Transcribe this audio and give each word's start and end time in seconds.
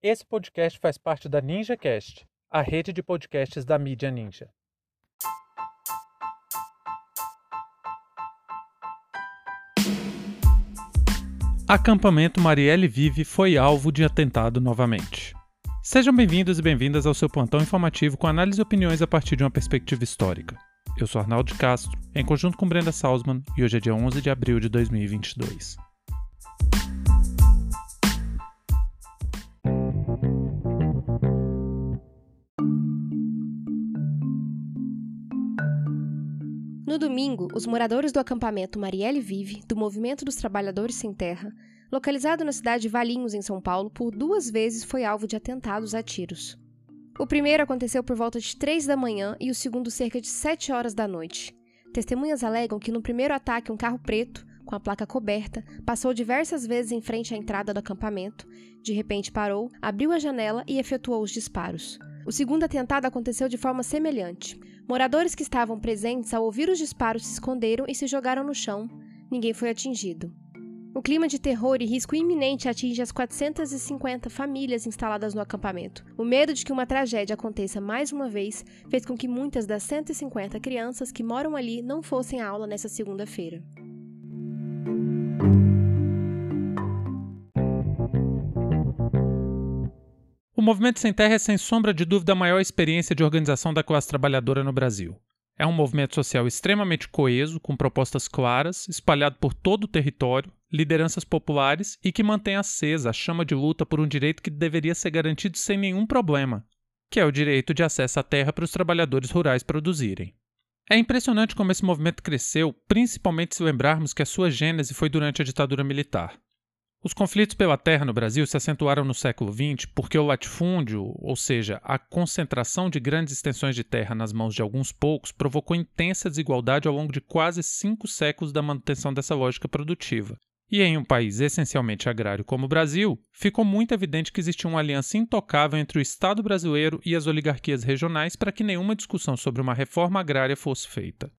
Esse 0.00 0.24
podcast 0.24 0.78
faz 0.78 0.96
parte 0.96 1.28
da 1.28 1.40
NinjaCast, 1.40 2.24
a 2.48 2.62
rede 2.62 2.92
de 2.92 3.02
podcasts 3.02 3.64
da 3.64 3.76
mídia 3.76 4.12
Ninja. 4.12 4.48
Acampamento 11.66 12.40
Marielle 12.40 12.86
Vive 12.86 13.24
foi 13.24 13.58
alvo 13.58 13.90
de 13.90 14.04
atentado 14.04 14.60
novamente. 14.60 15.34
Sejam 15.82 16.14
bem-vindos 16.14 16.60
e 16.60 16.62
bem-vindas 16.62 17.04
ao 17.04 17.12
seu 17.12 17.28
plantão 17.28 17.60
informativo 17.60 18.16
com 18.16 18.28
análise 18.28 18.60
e 18.60 18.62
opiniões 18.62 19.02
a 19.02 19.06
partir 19.06 19.34
de 19.34 19.42
uma 19.42 19.50
perspectiva 19.50 20.04
histórica. 20.04 20.56
Eu 20.96 21.08
sou 21.08 21.20
Arnaldo 21.20 21.56
Castro, 21.56 21.98
em 22.14 22.24
conjunto 22.24 22.56
com 22.56 22.68
Brenda 22.68 22.92
Salzman, 22.92 23.42
e 23.56 23.64
hoje 23.64 23.78
é 23.78 23.80
dia 23.80 23.94
11 23.96 24.22
de 24.22 24.30
abril 24.30 24.60
de 24.60 24.68
2022. 24.68 25.87
No 36.88 36.96
domingo, 36.96 37.48
os 37.54 37.66
moradores 37.66 38.12
do 38.12 38.18
acampamento 38.18 38.78
Marielle 38.78 39.20
Vive, 39.20 39.60
do 39.68 39.76
Movimento 39.76 40.24
dos 40.24 40.36
Trabalhadores 40.36 40.94
Sem 40.94 41.12
Terra, 41.12 41.52
localizado 41.92 42.46
na 42.46 42.50
cidade 42.50 42.80
de 42.80 42.88
Valinhos, 42.88 43.34
em 43.34 43.42
São 43.42 43.60
Paulo, 43.60 43.90
por 43.90 44.16
duas 44.16 44.48
vezes 44.48 44.84
foi 44.84 45.04
alvo 45.04 45.26
de 45.26 45.36
atentados 45.36 45.94
a 45.94 46.02
tiros. 46.02 46.58
O 47.18 47.26
primeiro 47.26 47.62
aconteceu 47.62 48.02
por 48.02 48.16
volta 48.16 48.40
de 48.40 48.56
3 48.56 48.86
da 48.86 48.96
manhã 48.96 49.36
e 49.38 49.50
o 49.50 49.54
segundo 49.54 49.90
cerca 49.90 50.18
de 50.18 50.28
7 50.28 50.72
horas 50.72 50.94
da 50.94 51.06
noite. 51.06 51.54
Testemunhas 51.92 52.42
alegam 52.42 52.78
que 52.78 52.90
no 52.90 53.02
primeiro 53.02 53.34
ataque 53.34 53.70
um 53.70 53.76
carro 53.76 53.98
preto, 53.98 54.46
com 54.64 54.74
a 54.74 54.80
placa 54.80 55.06
coberta, 55.06 55.62
passou 55.84 56.14
diversas 56.14 56.66
vezes 56.66 56.90
em 56.90 57.02
frente 57.02 57.34
à 57.34 57.36
entrada 57.36 57.74
do 57.74 57.80
acampamento, 57.80 58.48
de 58.82 58.94
repente 58.94 59.30
parou, 59.30 59.70
abriu 59.82 60.10
a 60.10 60.18
janela 60.18 60.64
e 60.66 60.78
efetuou 60.78 61.22
os 61.22 61.32
disparos. 61.32 61.98
O 62.28 62.30
segundo 62.30 62.64
atentado 62.64 63.06
aconteceu 63.06 63.48
de 63.48 63.56
forma 63.56 63.82
semelhante. 63.82 64.60
Moradores 64.86 65.34
que 65.34 65.42
estavam 65.42 65.80
presentes 65.80 66.34
ao 66.34 66.44
ouvir 66.44 66.68
os 66.68 66.76
disparos 66.76 67.24
se 67.24 67.32
esconderam 67.32 67.86
e 67.88 67.94
se 67.94 68.06
jogaram 68.06 68.44
no 68.44 68.54
chão. 68.54 68.86
Ninguém 69.30 69.54
foi 69.54 69.70
atingido. 69.70 70.30
O 70.94 71.00
clima 71.00 71.26
de 71.26 71.38
terror 71.38 71.78
e 71.80 71.86
risco 71.86 72.14
iminente 72.14 72.68
atinge 72.68 73.00
as 73.00 73.10
450 73.10 74.28
famílias 74.28 74.86
instaladas 74.86 75.32
no 75.32 75.40
acampamento. 75.40 76.04
O 76.18 76.24
medo 76.24 76.52
de 76.52 76.66
que 76.66 76.72
uma 76.72 76.84
tragédia 76.84 77.32
aconteça 77.32 77.80
mais 77.80 78.12
uma 78.12 78.28
vez 78.28 78.62
fez 78.90 79.06
com 79.06 79.16
que 79.16 79.26
muitas 79.26 79.66
das 79.66 79.82
150 79.84 80.60
crianças 80.60 81.10
que 81.10 81.24
moram 81.24 81.56
ali 81.56 81.80
não 81.80 82.02
fossem 82.02 82.42
à 82.42 82.48
aula 82.48 82.66
nessa 82.66 82.90
segunda-feira. 82.90 83.62
Movimento 90.68 91.00
Sem 91.00 91.14
Terra 91.14 91.32
é, 91.32 91.38
sem 91.38 91.56
sombra 91.56 91.94
de 91.94 92.04
dúvida, 92.04 92.32
a 92.32 92.34
maior 92.34 92.60
experiência 92.60 93.16
de 93.16 93.24
organização 93.24 93.72
da 93.72 93.82
classe 93.82 94.06
trabalhadora 94.06 94.62
no 94.62 94.70
Brasil. 94.70 95.18
É 95.58 95.66
um 95.66 95.72
movimento 95.72 96.14
social 96.14 96.46
extremamente 96.46 97.08
coeso, 97.08 97.58
com 97.58 97.74
propostas 97.74 98.28
claras, 98.28 98.86
espalhado 98.86 99.36
por 99.40 99.54
todo 99.54 99.84
o 99.84 99.88
território, 99.88 100.52
lideranças 100.70 101.24
populares 101.24 101.98
e 102.04 102.12
que 102.12 102.22
mantém 102.22 102.54
acesa 102.54 103.08
a 103.08 103.14
chama 103.14 103.46
de 103.46 103.54
luta 103.54 103.86
por 103.86 103.98
um 103.98 104.06
direito 104.06 104.42
que 104.42 104.50
deveria 104.50 104.94
ser 104.94 105.08
garantido 105.08 105.56
sem 105.56 105.78
nenhum 105.78 106.06
problema, 106.06 106.62
que 107.10 107.18
é 107.18 107.24
o 107.24 107.32
direito 107.32 107.72
de 107.72 107.82
acesso 107.82 108.20
à 108.20 108.22
terra 108.22 108.52
para 108.52 108.66
os 108.66 108.70
trabalhadores 108.70 109.30
rurais 109.30 109.62
produzirem. 109.62 110.34
É 110.90 110.98
impressionante 110.98 111.56
como 111.56 111.72
esse 111.72 111.82
movimento 111.82 112.22
cresceu, 112.22 112.74
principalmente 112.86 113.56
se 113.56 113.62
lembrarmos 113.62 114.12
que 114.12 114.20
a 114.20 114.26
sua 114.26 114.50
gênese 114.50 114.92
foi 114.92 115.08
durante 115.08 115.40
a 115.40 115.46
ditadura 115.46 115.82
militar. 115.82 116.38
Os 117.02 117.14
conflitos 117.14 117.54
pela 117.54 117.78
terra 117.78 118.04
no 118.04 118.12
Brasil 118.12 118.44
se 118.44 118.56
acentuaram 118.56 119.04
no 119.04 119.14
século 119.14 119.52
XX 119.52 119.86
porque 119.94 120.18
o 120.18 120.26
latifúndio, 120.26 121.14
ou 121.16 121.36
seja, 121.36 121.80
a 121.84 121.96
concentração 121.96 122.90
de 122.90 122.98
grandes 122.98 123.34
extensões 123.34 123.76
de 123.76 123.84
terra 123.84 124.16
nas 124.16 124.32
mãos 124.32 124.52
de 124.52 124.62
alguns 124.62 124.90
poucos, 124.90 125.30
provocou 125.30 125.76
intensa 125.76 126.28
desigualdade 126.28 126.88
ao 126.88 126.94
longo 126.94 127.12
de 127.12 127.20
quase 127.20 127.62
cinco 127.62 128.08
séculos 128.08 128.52
da 128.52 128.62
manutenção 128.62 129.14
dessa 129.14 129.36
lógica 129.36 129.68
produtiva. 129.68 130.36
E 130.70 130.82
em 130.82 130.98
um 130.98 131.04
país 131.04 131.40
essencialmente 131.40 132.08
agrário 132.08 132.44
como 132.44 132.66
o 132.66 132.68
Brasil, 132.68 133.16
ficou 133.32 133.64
muito 133.64 133.94
evidente 133.94 134.32
que 134.32 134.40
existia 134.40 134.68
uma 134.68 134.80
aliança 134.80 135.16
intocável 135.16 135.78
entre 135.78 135.98
o 135.98 136.02
Estado 136.02 136.42
brasileiro 136.42 137.00
e 137.06 137.14
as 137.14 137.28
oligarquias 137.28 137.84
regionais 137.84 138.34
para 138.34 138.50
que 138.50 138.64
nenhuma 138.64 138.96
discussão 138.96 139.36
sobre 139.36 139.62
uma 139.62 139.72
reforma 139.72 140.18
agrária 140.18 140.56
fosse 140.56 140.88
feita. 140.88 141.30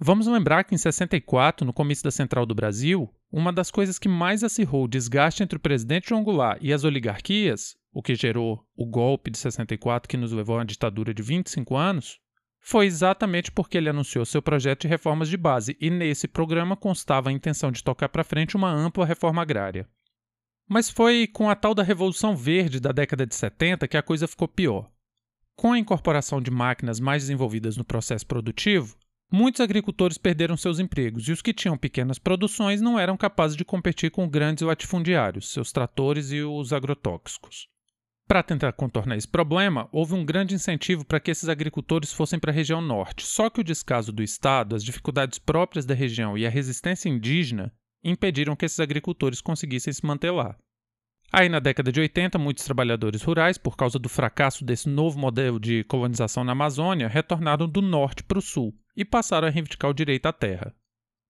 Vamos 0.00 0.28
lembrar 0.28 0.62
que 0.62 0.74
em 0.76 0.78
64, 0.78 1.66
no 1.66 1.72
comício 1.72 2.04
da 2.04 2.12
Central 2.12 2.46
do 2.46 2.54
Brasil, 2.54 3.12
uma 3.32 3.52
das 3.52 3.68
coisas 3.68 3.98
que 3.98 4.08
mais 4.08 4.44
acirrou 4.44 4.84
o 4.84 4.88
desgaste 4.88 5.42
entre 5.42 5.56
o 5.56 5.60
presidente 5.60 6.10
João 6.10 6.22
Goulart 6.22 6.58
e 6.62 6.72
as 6.72 6.84
oligarquias, 6.84 7.76
o 7.92 8.00
que 8.00 8.14
gerou 8.14 8.64
o 8.76 8.86
golpe 8.86 9.28
de 9.28 9.38
64 9.38 10.08
que 10.08 10.16
nos 10.16 10.30
levou 10.30 10.54
a 10.54 10.58
uma 10.60 10.64
ditadura 10.64 11.12
de 11.12 11.20
25 11.20 11.76
anos, 11.76 12.20
foi 12.60 12.86
exatamente 12.86 13.50
porque 13.50 13.76
ele 13.76 13.88
anunciou 13.88 14.24
seu 14.24 14.40
projeto 14.40 14.82
de 14.82 14.88
reformas 14.88 15.28
de 15.28 15.36
base 15.36 15.76
e 15.80 15.90
nesse 15.90 16.28
programa 16.28 16.76
constava 16.76 17.30
a 17.30 17.32
intenção 17.32 17.72
de 17.72 17.82
tocar 17.82 18.08
para 18.08 18.22
frente 18.22 18.56
uma 18.56 18.70
ampla 18.70 19.04
reforma 19.04 19.42
agrária. 19.42 19.88
Mas 20.68 20.88
foi 20.88 21.26
com 21.26 21.50
a 21.50 21.56
tal 21.56 21.74
da 21.74 21.82
Revolução 21.82 22.36
Verde 22.36 22.78
da 22.78 22.92
década 22.92 23.26
de 23.26 23.34
70 23.34 23.88
que 23.88 23.96
a 23.96 24.02
coisa 24.02 24.28
ficou 24.28 24.46
pior. 24.46 24.88
Com 25.56 25.72
a 25.72 25.78
incorporação 25.78 26.40
de 26.40 26.52
máquinas 26.52 27.00
mais 27.00 27.24
desenvolvidas 27.24 27.76
no 27.76 27.84
processo 27.84 28.26
produtivo, 28.26 28.96
Muitos 29.30 29.60
agricultores 29.60 30.16
perderam 30.16 30.56
seus 30.56 30.78
empregos 30.78 31.28
e 31.28 31.32
os 31.32 31.42
que 31.42 31.52
tinham 31.52 31.76
pequenas 31.76 32.18
produções 32.18 32.80
não 32.80 32.98
eram 32.98 33.14
capazes 33.14 33.56
de 33.56 33.64
competir 33.64 34.10
com 34.10 34.26
grandes 34.26 34.62
latifundiários, 34.62 35.52
seus 35.52 35.70
tratores 35.70 36.32
e 36.32 36.40
os 36.40 36.72
agrotóxicos. 36.72 37.68
Para 38.26 38.42
tentar 38.42 38.72
contornar 38.72 39.16
esse 39.16 39.28
problema, 39.28 39.88
houve 39.92 40.14
um 40.14 40.24
grande 40.24 40.54
incentivo 40.54 41.04
para 41.04 41.20
que 41.20 41.30
esses 41.30 41.48
agricultores 41.48 42.12
fossem 42.12 42.38
para 42.38 42.50
a 42.50 42.54
região 42.54 42.80
norte, 42.80 43.26
só 43.26 43.50
que 43.50 43.60
o 43.60 43.64
descaso 43.64 44.12
do 44.12 44.22
Estado, 44.22 44.74
as 44.74 44.84
dificuldades 44.84 45.38
próprias 45.38 45.84
da 45.84 45.94
região 45.94 46.36
e 46.36 46.46
a 46.46 46.50
resistência 46.50 47.08
indígena 47.08 47.72
impediram 48.02 48.56
que 48.56 48.64
esses 48.64 48.80
agricultores 48.80 49.40
conseguissem 49.40 49.92
se 49.92 50.04
manter 50.06 50.30
lá. 50.30 50.56
Aí, 51.30 51.48
na 51.48 51.58
década 51.58 51.92
de 51.92 52.00
80, 52.00 52.38
muitos 52.38 52.64
trabalhadores 52.64 53.22
rurais, 53.22 53.58
por 53.58 53.76
causa 53.76 53.98
do 53.98 54.08
fracasso 54.08 54.64
desse 54.64 54.88
novo 54.88 55.18
modelo 55.18 55.60
de 55.60 55.84
colonização 55.84 56.42
na 56.42 56.52
Amazônia, 56.52 57.06
retornaram 57.06 57.68
do 57.68 57.82
norte 57.82 58.22
para 58.22 58.38
o 58.38 58.42
sul 58.42 58.74
e 58.96 59.04
passaram 59.04 59.46
a 59.46 59.50
reivindicar 59.50 59.90
o 59.90 59.94
direito 59.94 60.24
à 60.26 60.32
terra. 60.32 60.74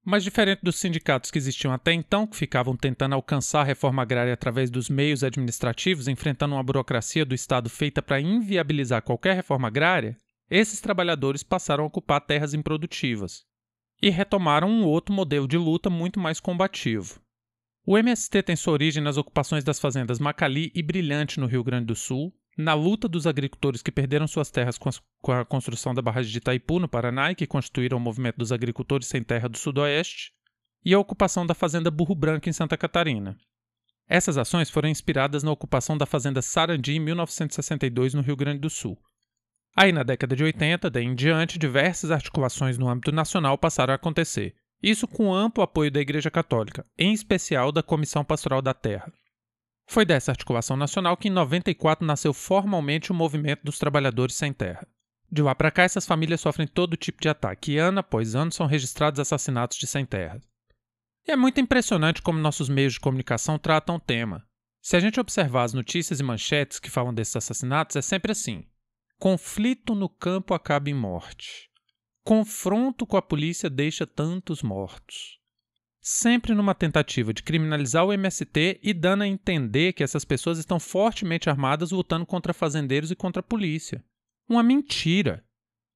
Mas, 0.05 0.23
diferente 0.23 0.61
dos 0.63 0.77
sindicatos 0.77 1.31
que 1.31 1.37
existiam 1.37 1.73
até 1.73 1.93
então, 1.93 2.27
que 2.27 2.37
ficavam 2.37 2.77
tentando 2.77 3.15
alcançar 3.15 3.63
a 3.63 3.65
reforma 3.65 4.01
agrária 4.01 4.33
através 4.33 4.71
dos 4.71 4.89
meios 4.89 5.25
administrativos, 5.25 6.07
enfrentando 6.07 6.55
uma 6.55 6.63
burocracia 6.63 7.25
do 7.25 7.35
Estado 7.35 7.69
feita 7.69 8.01
para 8.01 8.21
inviabilizar 8.21 9.03
qualquer 9.03 9.35
reforma 9.35 9.67
agrária, 9.67 10.17
esses 10.49 10.81
trabalhadores 10.81 11.43
passaram 11.43 11.85
a 11.85 11.87
ocupar 11.89 12.21
terras 12.21 12.55
improdutivas 12.55 13.45
e 14.01 14.09
retomaram 14.11 14.71
um 14.71 14.85
outro 14.85 15.13
modelo 15.13 15.47
de 15.47 15.59
luta 15.59 15.91
muito 15.91 16.21
mais 16.21 16.41
combativo. 16.41 17.21
O 17.91 17.97
MST 17.97 18.43
tem 18.43 18.55
sua 18.55 18.75
origem 18.75 19.03
nas 19.03 19.17
ocupações 19.17 19.65
das 19.65 19.81
fazendas 19.81 20.19
Macali 20.19 20.71
e 20.75 20.83
Brilhante 20.83 21.41
no 21.41 21.47
Rio 21.47 21.65
Grande 21.65 21.87
do 21.87 21.95
Sul, 21.95 22.31
na 22.55 22.75
luta 22.75 23.09
dos 23.09 23.27
agricultores 23.27 23.81
que 23.81 23.91
perderam 23.91 24.29
suas 24.29 24.51
terras 24.51 24.77
com 24.77 25.33
a 25.33 25.43
construção 25.43 25.95
da 25.95 26.03
barragem 26.03 26.31
de 26.31 26.37
Itaipu, 26.37 26.79
no 26.79 26.87
Paraná, 26.87 27.33
e 27.33 27.35
que 27.35 27.47
constituíram 27.47 27.97
o 27.97 28.01
movimento 28.01 28.37
dos 28.37 28.53
agricultores 28.53 29.07
sem 29.07 29.23
terra 29.23 29.49
do 29.49 29.57
Sudoeste, 29.57 30.35
e 30.85 30.93
a 30.93 30.99
ocupação 30.99 31.47
da 31.47 31.55
fazenda 31.55 31.91
Burro 31.91 32.15
Branco 32.15 32.47
em 32.47 32.53
Santa 32.53 32.77
Catarina. 32.77 33.39
Essas 34.07 34.37
ações 34.37 34.69
foram 34.69 34.91
inspiradas 34.91 35.43
na 35.43 35.51
ocupação 35.51 35.97
da 35.97 36.05
fazenda 36.05 36.43
Sarandi 36.43 36.93
em 36.93 37.01
1962 37.01 38.13
no 38.13 38.21
Rio 38.21 38.37
Grande 38.37 38.61
do 38.61 38.69
Sul. 38.69 38.99
Aí, 39.75 39.93
na 39.93 40.03
década 40.03 40.37
de 40.37 40.45
80, 40.45 40.91
daí 40.91 41.05
em 41.05 41.15
diante, 41.15 41.59
diversas 41.59 42.11
articulações 42.11 42.77
no 42.77 42.87
âmbito 42.87 43.13
nacional 43.13 43.57
passaram 43.57 43.93
a 43.93 43.97
acontecer, 43.97 44.55
isso 44.83 45.09
com 45.09 45.35
amplo 45.35 45.63
apoio 45.63 45.91
da 45.91 46.01
Igreja 46.01 46.31
Católica, 46.31 46.85
em 46.97 47.13
especial 47.13 47.73
da 47.73 47.83
Comissão 47.83 48.25
Pastoral 48.25 48.63
da 48.63 48.75
Terra. 48.75 49.13
Foi 49.87 50.05
dessa 50.05 50.33
articulação 50.33 50.77
nacional 50.77 51.17
que 51.17 51.29
em 51.29 51.33
94 51.33 52.07
nasceu 52.07 52.33
formalmente 52.35 53.11
o 53.11 53.15
Movimento 53.15 53.65
dos 53.65 53.79
Trabalhadores 53.79 54.35
Sem 54.35 54.53
Terra. 54.53 54.87
De 55.31 55.43
lá 55.43 55.55
para 55.55 55.71
cá, 55.71 55.83
essas 55.83 56.07
famílias 56.07 56.41
sofrem 56.41 56.67
todo 56.67 56.97
tipo 56.97 57.21
de 57.21 57.29
ataque 57.29 57.73
e 57.73 57.79
ano 57.79 58.01
após 58.01 58.35
ano 58.35 58.51
são 58.51 58.67
registrados 58.67 59.21
assassinatos 59.21 59.77
de 59.77 59.87
sem 59.87 60.07
terra. 60.07 60.41
E 61.27 61.31
é 61.31 61.37
muito 61.37 61.61
impressionante 61.61 62.23
como 62.23 62.39
nossos 62.39 62.71
meios 62.71 62.95
de 62.95 63.01
comunicação 63.01 63.59
tratam 63.59 63.97
o 63.97 64.01
tema. 64.01 64.47
Se 64.81 64.97
a 64.97 65.01
gente 65.01 65.21
observar 65.21 65.65
as 65.65 65.75
notícias 65.75 66.19
e 66.19 66.23
manchetes 66.23 66.79
que 66.79 66.91
falam 66.91 67.13
desses 67.13 67.37
assassinatos, 67.37 67.97
é 67.97 68.01
sempre 68.01 68.33
assim: 68.33 68.65
conflito 69.19 69.95
no 69.95 70.09
campo 70.09 70.55
acaba 70.55 70.89
em 70.89 70.95
morte. 70.95 71.68
Confronto 72.29 73.07
com 73.07 73.17
a 73.17 73.23
polícia 73.23 73.71
deixa 73.71 74.07
tantos 74.07 74.63
mortos. 74.63 75.39
Sempre 75.99 76.53
numa 76.53 76.75
tentativa 76.75 77.33
de 77.33 77.43
criminalizar 77.43 78.05
o 78.05 78.13
MST 78.13 78.81
e 78.83 78.93
dando 78.93 79.23
a 79.23 79.27
entender 79.27 79.95
que 79.95 80.03
essas 80.03 80.27
pessoas 80.27 80.59
estão 80.59 80.79
fortemente 80.79 81.49
armadas 81.49 81.91
lutando 81.91 82.27
contra 82.27 82.53
fazendeiros 82.53 83.11
e 83.11 83.17
contra 83.17 83.41
a 83.41 83.43
polícia. 83.43 84.05
Uma 84.47 84.63
mentira. 84.63 85.43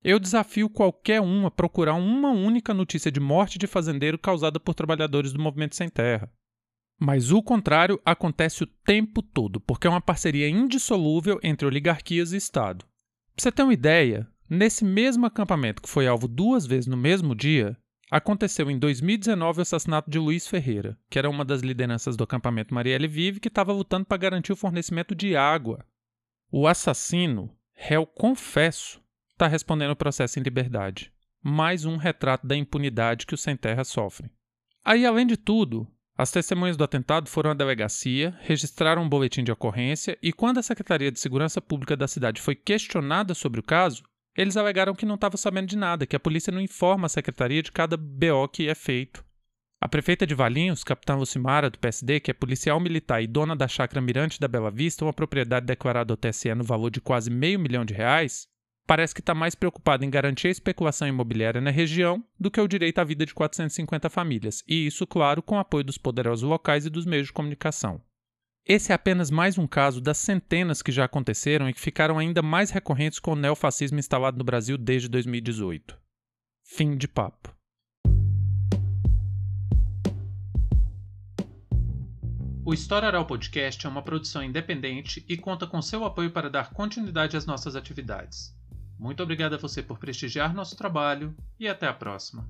Eu 0.02 0.18
desafio 0.18 0.70
qualquer 0.70 1.20
um 1.20 1.44
a 1.44 1.50
procurar 1.50 1.96
uma 1.96 2.30
única 2.30 2.72
notícia 2.72 3.12
de 3.12 3.20
morte 3.20 3.58
de 3.58 3.66
fazendeiro 3.66 4.18
causada 4.18 4.58
por 4.58 4.72
trabalhadores 4.72 5.34
do 5.34 5.42
Movimento 5.42 5.76
Sem 5.76 5.90
Terra. 5.90 6.32
Mas 6.98 7.30
o 7.30 7.42
contrário 7.42 8.00
acontece 8.06 8.64
o 8.64 8.66
tempo 8.66 9.20
todo, 9.20 9.60
porque 9.60 9.86
é 9.86 9.90
uma 9.90 10.00
parceria 10.00 10.48
indissolúvel 10.48 11.38
entre 11.42 11.66
oligarquias 11.66 12.32
e 12.32 12.38
Estado. 12.38 12.86
Pra 13.34 13.42
você 13.42 13.52
ter 13.52 13.62
uma 13.64 13.74
ideia, 13.74 14.31
nesse 14.52 14.84
mesmo 14.84 15.24
acampamento 15.24 15.80
que 15.80 15.88
foi 15.88 16.06
alvo 16.06 16.28
duas 16.28 16.66
vezes 16.66 16.86
no 16.86 16.96
mesmo 16.96 17.34
dia, 17.34 17.74
aconteceu 18.10 18.70
em 18.70 18.78
2019 18.78 19.60
o 19.60 19.62
assassinato 19.62 20.10
de 20.10 20.18
Luiz 20.18 20.46
Ferreira, 20.46 20.98
que 21.08 21.18
era 21.18 21.30
uma 21.30 21.42
das 21.42 21.62
lideranças 21.62 22.18
do 22.18 22.24
acampamento 22.24 22.74
Marielle 22.74 23.08
Vive 23.08 23.40
que 23.40 23.48
estava 23.48 23.72
lutando 23.72 24.04
para 24.04 24.18
garantir 24.18 24.52
o 24.52 24.56
fornecimento 24.56 25.14
de 25.14 25.34
água. 25.34 25.82
O 26.50 26.68
assassino, 26.68 27.50
réu 27.72 28.04
confesso, 28.04 29.00
está 29.30 29.46
respondendo 29.46 29.92
o 29.92 29.96
processo 29.96 30.38
em 30.38 30.42
liberdade. 30.42 31.10
Mais 31.42 31.86
um 31.86 31.96
retrato 31.96 32.46
da 32.46 32.54
impunidade 32.54 33.24
que 33.24 33.34
os 33.34 33.40
sem 33.40 33.56
terra 33.56 33.84
sofrem. 33.84 34.30
Aí, 34.84 35.06
além 35.06 35.26
de 35.26 35.38
tudo, 35.38 35.88
as 36.14 36.30
testemunhas 36.30 36.76
do 36.76 36.84
atentado 36.84 37.26
foram 37.30 37.52
à 37.52 37.54
delegacia, 37.54 38.36
registraram 38.42 39.02
um 39.02 39.08
boletim 39.08 39.42
de 39.42 39.50
ocorrência 39.50 40.18
e, 40.22 40.30
quando 40.30 40.58
a 40.58 40.62
Secretaria 40.62 41.10
de 41.10 41.18
Segurança 41.18 41.60
Pública 41.60 41.96
da 41.96 42.06
cidade 42.06 42.40
foi 42.40 42.54
questionada 42.54 43.32
sobre 43.32 43.58
o 43.58 43.62
caso, 43.62 44.04
eles 44.36 44.56
alegaram 44.56 44.94
que 44.94 45.06
não 45.06 45.16
estavam 45.16 45.36
sabendo 45.36 45.68
de 45.68 45.76
nada, 45.76 46.06
que 46.06 46.16
a 46.16 46.20
polícia 46.20 46.52
não 46.52 46.60
informa 46.60 47.06
a 47.06 47.10
secretaria 47.10 47.62
de 47.62 47.72
cada 47.72 47.96
BO 47.96 48.48
que 48.50 48.68
é 48.68 48.74
feito. 48.74 49.24
A 49.80 49.88
prefeita 49.88 50.24
de 50.24 50.34
Valinhos, 50.34 50.84
capitã 50.84 51.16
Lucimara, 51.16 51.68
do 51.68 51.78
PSD, 51.78 52.20
que 52.20 52.30
é 52.30 52.34
policial 52.34 52.78
militar 52.78 53.20
e 53.20 53.26
dona 53.26 53.56
da 53.56 53.66
chácara 53.66 54.00
Mirante 54.00 54.38
da 54.38 54.46
Bela 54.46 54.70
Vista, 54.70 55.04
uma 55.04 55.12
propriedade 55.12 55.66
declarada 55.66 56.12
ao 56.12 56.16
TSE 56.16 56.54
no 56.54 56.62
valor 56.62 56.88
de 56.88 57.00
quase 57.00 57.28
meio 57.30 57.58
milhão 57.58 57.84
de 57.84 57.92
reais, 57.92 58.46
parece 58.86 59.12
que 59.12 59.20
está 59.20 59.34
mais 59.34 59.56
preocupado 59.56 60.04
em 60.04 60.10
garantir 60.10 60.46
a 60.46 60.52
especulação 60.52 61.08
imobiliária 61.08 61.60
na 61.60 61.70
região 61.70 62.24
do 62.38 62.50
que 62.50 62.60
o 62.60 62.68
direito 62.68 63.00
à 63.00 63.04
vida 63.04 63.26
de 63.26 63.34
450 63.34 64.08
famílias, 64.08 64.62
e 64.68 64.86
isso, 64.86 65.04
claro, 65.04 65.42
com 65.42 65.58
apoio 65.58 65.82
dos 65.82 65.98
poderosos 65.98 66.48
locais 66.48 66.86
e 66.86 66.90
dos 66.90 67.04
meios 67.04 67.26
de 67.26 67.32
comunicação. 67.32 68.00
Esse 68.64 68.92
é 68.92 68.94
apenas 68.94 69.28
mais 69.28 69.58
um 69.58 69.66
caso 69.66 70.00
das 70.00 70.18
centenas 70.18 70.82
que 70.82 70.92
já 70.92 71.04
aconteceram 71.04 71.68
e 71.68 71.74
que 71.74 71.80
ficaram 71.80 72.16
ainda 72.16 72.40
mais 72.42 72.70
recorrentes 72.70 73.18
com 73.18 73.32
o 73.32 73.36
neofascismo 73.36 73.98
instalado 73.98 74.38
no 74.38 74.44
Brasil 74.44 74.78
desde 74.78 75.08
2018. 75.08 75.98
Fim 76.64 76.96
de 76.96 77.08
papo. 77.08 77.52
O 82.64 82.72
História 82.72 83.08
Oral 83.08 83.26
Podcast 83.26 83.84
é 83.84 83.88
uma 83.88 84.00
produção 84.00 84.44
independente 84.44 85.24
e 85.28 85.36
conta 85.36 85.66
com 85.66 85.82
seu 85.82 86.04
apoio 86.04 86.30
para 86.30 86.48
dar 86.48 86.70
continuidade 86.70 87.36
às 87.36 87.44
nossas 87.44 87.74
atividades. 87.74 88.56
Muito 88.96 89.20
obrigado 89.24 89.54
a 89.54 89.58
você 89.58 89.82
por 89.82 89.98
prestigiar 89.98 90.54
nosso 90.54 90.76
trabalho 90.76 91.34
e 91.58 91.66
até 91.66 91.88
a 91.88 91.92
próxima. 91.92 92.48